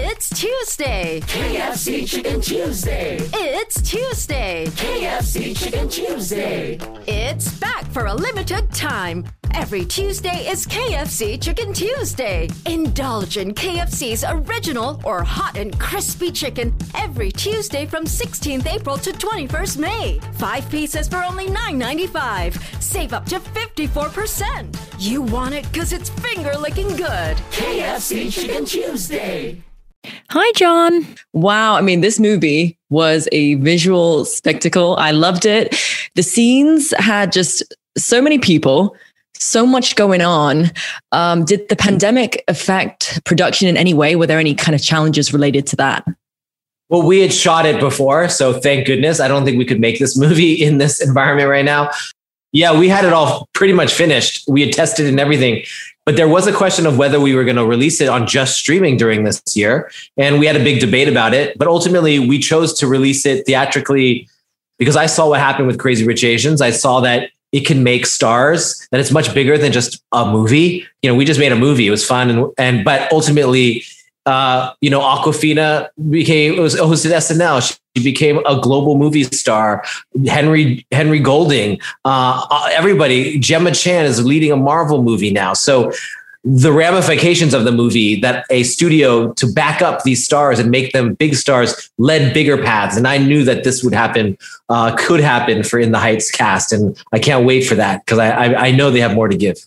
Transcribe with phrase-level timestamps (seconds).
[0.00, 1.20] It's Tuesday.
[1.22, 3.18] KFC Chicken Tuesday.
[3.34, 4.66] It's Tuesday.
[4.76, 6.78] KFC Chicken Tuesday.
[7.08, 9.24] It's back for a limited time.
[9.54, 12.48] Every Tuesday is KFC Chicken Tuesday.
[12.66, 19.10] Indulge in KFC's original or hot and crispy chicken every Tuesday from 16th April to
[19.10, 20.20] 21st May.
[20.34, 22.80] Five pieces for only $9.95.
[22.80, 24.76] Save up to 54%.
[25.00, 27.36] You want it because it's finger licking good.
[27.50, 29.60] KFC Chicken Tuesday.
[30.30, 31.06] Hi, John.
[31.32, 31.74] Wow.
[31.76, 34.96] I mean, this movie was a visual spectacle.
[34.96, 35.74] I loved it.
[36.16, 37.62] The scenes had just
[37.96, 38.94] so many people,
[39.34, 40.70] so much going on.
[41.12, 44.16] Um, did the pandemic affect production in any way?
[44.16, 46.06] Were there any kind of challenges related to that?
[46.90, 49.20] Well, we had shot it before, so thank goodness.
[49.20, 51.90] I don't think we could make this movie in this environment right now.
[52.52, 54.44] Yeah, we had it all pretty much finished.
[54.48, 55.64] We had tested and everything.
[56.06, 58.56] But there was a question of whether we were going to release it on just
[58.56, 59.90] streaming during this year.
[60.16, 61.58] And we had a big debate about it.
[61.58, 64.26] But ultimately, we chose to release it theatrically
[64.78, 66.62] because I saw what happened with Crazy Rich Asians.
[66.62, 70.86] I saw that it can make stars, that it's much bigger than just a movie.
[71.02, 71.86] You know, we just made a movie.
[71.86, 72.30] It was fun.
[72.30, 73.84] And, and but ultimately,
[74.28, 77.78] uh, you know, Awkwafina became was hosted SNL.
[77.96, 79.82] She became a global movie star.
[80.26, 83.38] Henry Henry Golding, uh, uh, everybody.
[83.38, 85.54] Gemma Chan is leading a Marvel movie now.
[85.54, 85.92] So
[86.44, 90.92] the ramifications of the movie that a studio to back up these stars and make
[90.92, 92.98] them big stars led bigger paths.
[92.98, 94.36] And I knew that this would happen,
[94.68, 98.18] uh, could happen for In the Heights cast, and I can't wait for that because
[98.18, 99.58] I, I I know they have more to give.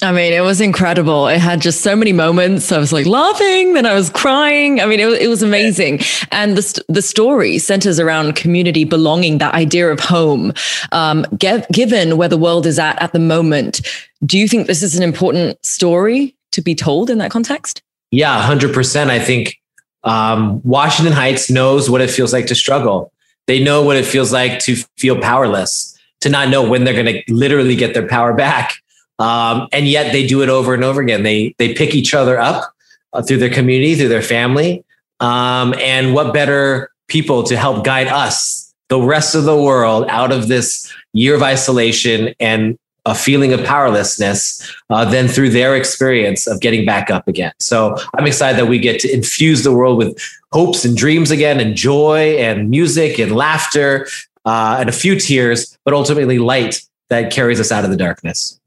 [0.00, 1.26] I mean, it was incredible.
[1.26, 2.70] It had just so many moments.
[2.70, 4.80] I was like laughing, then I was crying.
[4.80, 6.00] I mean, it, it was amazing.
[6.30, 10.52] And the, the story centers around community belonging, that idea of home.
[10.92, 13.80] Um, given where the world is at at the moment,
[14.24, 17.82] do you think this is an important story to be told in that context?
[18.12, 19.10] Yeah, 100%.
[19.10, 19.58] I think
[20.04, 23.12] um, Washington Heights knows what it feels like to struggle.
[23.48, 27.06] They know what it feels like to feel powerless, to not know when they're going
[27.06, 28.76] to literally get their power back
[29.18, 31.22] um, and yet they do it over and over again.
[31.22, 32.72] They they pick each other up
[33.12, 34.84] uh, through their community, through their family.
[35.20, 40.30] Um, and what better people to help guide us, the rest of the world, out
[40.30, 46.46] of this year of isolation and a feeling of powerlessness uh, than through their experience
[46.46, 47.52] of getting back up again.
[47.58, 50.20] So I'm excited that we get to infuse the world with
[50.52, 54.06] hopes and dreams again, and joy and music and laughter
[54.44, 58.57] uh, and a few tears, but ultimately light that carries us out of the darkness.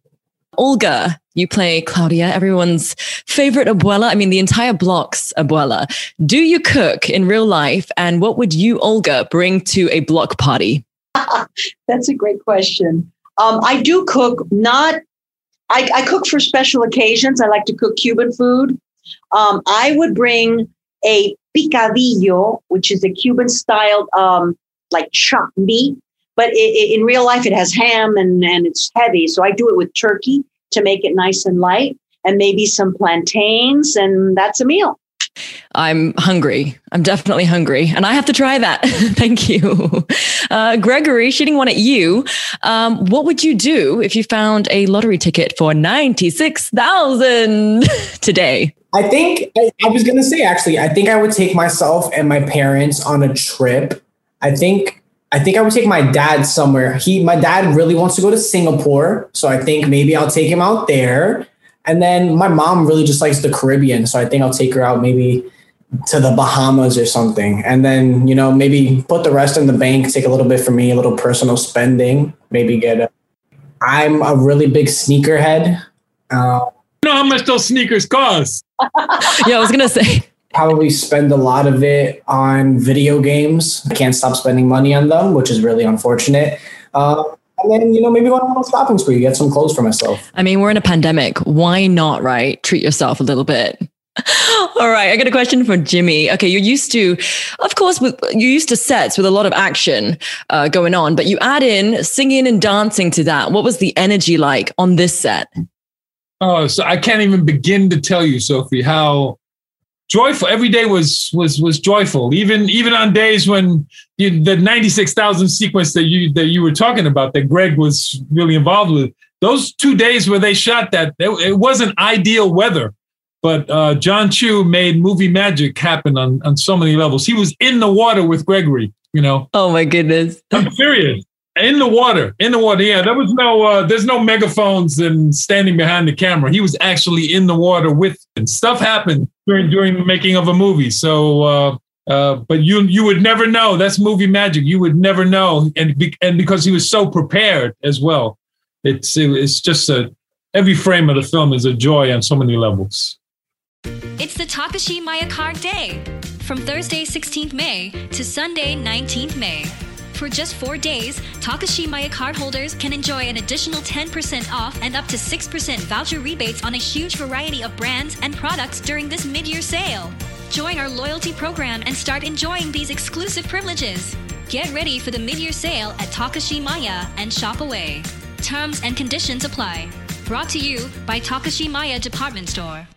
[0.58, 2.94] Olga, you play Claudia, everyone's
[3.26, 4.10] favorite abuela.
[4.10, 5.86] I mean, the entire block's abuela.
[6.26, 7.90] Do you cook in real life?
[7.96, 10.86] And what would you, Olga, bring to a block party?
[11.88, 13.12] That's a great question.
[13.38, 14.96] Um, I do cook, not,
[15.70, 17.40] I, I, cook for special occasions.
[17.40, 18.78] I like to cook Cuban food.
[19.32, 20.70] Um, I would bring
[21.06, 24.58] a picadillo, which is a Cuban styled, um,
[24.92, 25.98] like chopped meat
[26.36, 29.28] but it, it, in real life, it has ham and, and it's heavy.
[29.28, 32.94] So I do it with turkey to make it nice and light and maybe some
[32.94, 35.00] plantains, and that's a meal.
[35.74, 36.78] I'm hungry.
[36.92, 38.82] I'm definitely hungry, and I have to try that.
[38.86, 40.06] Thank you,
[40.50, 41.32] uh, Gregory.
[41.32, 42.26] Shooting one at you.
[42.64, 47.84] Um, what would you do if you found a lottery ticket for ninety six thousand
[48.22, 48.76] today?
[48.94, 50.78] I think I, I was gonna say actually.
[50.78, 54.04] I think I would take myself and my parents on a trip.
[54.42, 55.01] I think
[55.32, 56.96] I think I would take my dad somewhere.
[56.96, 60.48] He, my dad really wants to go to Singapore, so I think maybe I'll take
[60.48, 61.48] him out there.
[61.86, 64.84] And then my mom really just likes the Caribbean, so I think I'll take her
[64.84, 65.50] out maybe
[66.08, 67.64] to the Bahamas or something.
[67.64, 70.60] And then you know maybe put the rest in the bank, take a little bit
[70.60, 73.10] for me, a little personal spending, maybe get a.
[73.82, 75.82] I'm a really big sneakerhead.
[76.30, 76.66] Uh,
[77.02, 78.64] you know how much those sneakers cost?
[79.48, 83.86] yeah, I was gonna say probably spend a lot of it on video games.
[83.90, 86.60] I can't stop spending money on them, which is really unfortunate.
[86.94, 87.24] Uh,
[87.60, 89.82] and then, you know, maybe go on a little shopping spree, get some clothes for
[89.82, 90.32] myself.
[90.34, 91.38] I mean, we're in a pandemic.
[91.40, 92.62] Why not, right?
[92.64, 93.80] Treat yourself a little bit.
[94.80, 96.30] All right, I got a question for Jimmy.
[96.32, 97.18] Okay, you're used to,
[97.60, 100.18] of course, with, you're used to sets with a lot of action
[100.50, 103.52] uh, going on, but you add in singing and dancing to that.
[103.52, 105.48] What was the energy like on this set?
[106.42, 109.38] Oh, so I can't even begin to tell you, Sophie, how
[110.12, 110.48] joyful.
[110.48, 112.34] Every day was was was joyful.
[112.34, 113.88] Even even on days when
[114.18, 117.78] you, the ninety six thousand sequence that you that you were talking about that Greg
[117.78, 119.14] was really involved with.
[119.40, 122.94] Those two days where they shot that, it wasn't ideal weather,
[123.42, 127.26] but uh, Jon Chu made movie magic happen on on so many levels.
[127.26, 128.94] He was in the water with Gregory.
[129.14, 129.50] You know.
[129.54, 130.42] Oh my goodness.
[130.52, 131.24] I'm serious.
[131.58, 132.82] In the water, in the water.
[132.82, 136.50] Yeah, there was no, uh, there's no megaphones and standing behind the camera.
[136.50, 140.48] He was actually in the water with, and stuff happened during during the making of
[140.48, 140.90] a movie.
[140.90, 141.78] So, uh,
[142.10, 143.76] uh, but you you would never know.
[143.76, 144.64] That's movie magic.
[144.64, 148.38] You would never know, and be, and because he was so prepared as well,
[148.86, 150.16] it's it's just a
[150.54, 153.20] every frame of the film is a joy on so many levels.
[153.84, 156.02] It's the Takashimaya Card Day
[156.40, 159.91] from Thursday 16th May to Sunday 19th May.
[160.22, 165.08] For just four days, Takashimaya card holders can enjoy an additional 10% off and up
[165.08, 169.48] to 6% voucher rebates on a huge variety of brands and products during this mid
[169.48, 170.14] year sale.
[170.52, 174.16] Join our loyalty program and start enjoying these exclusive privileges.
[174.48, 178.04] Get ready for the mid year sale at Takashimaya and shop away.
[178.44, 179.90] Terms and conditions apply.
[180.26, 182.88] Brought to you by Takashimaya Department Store.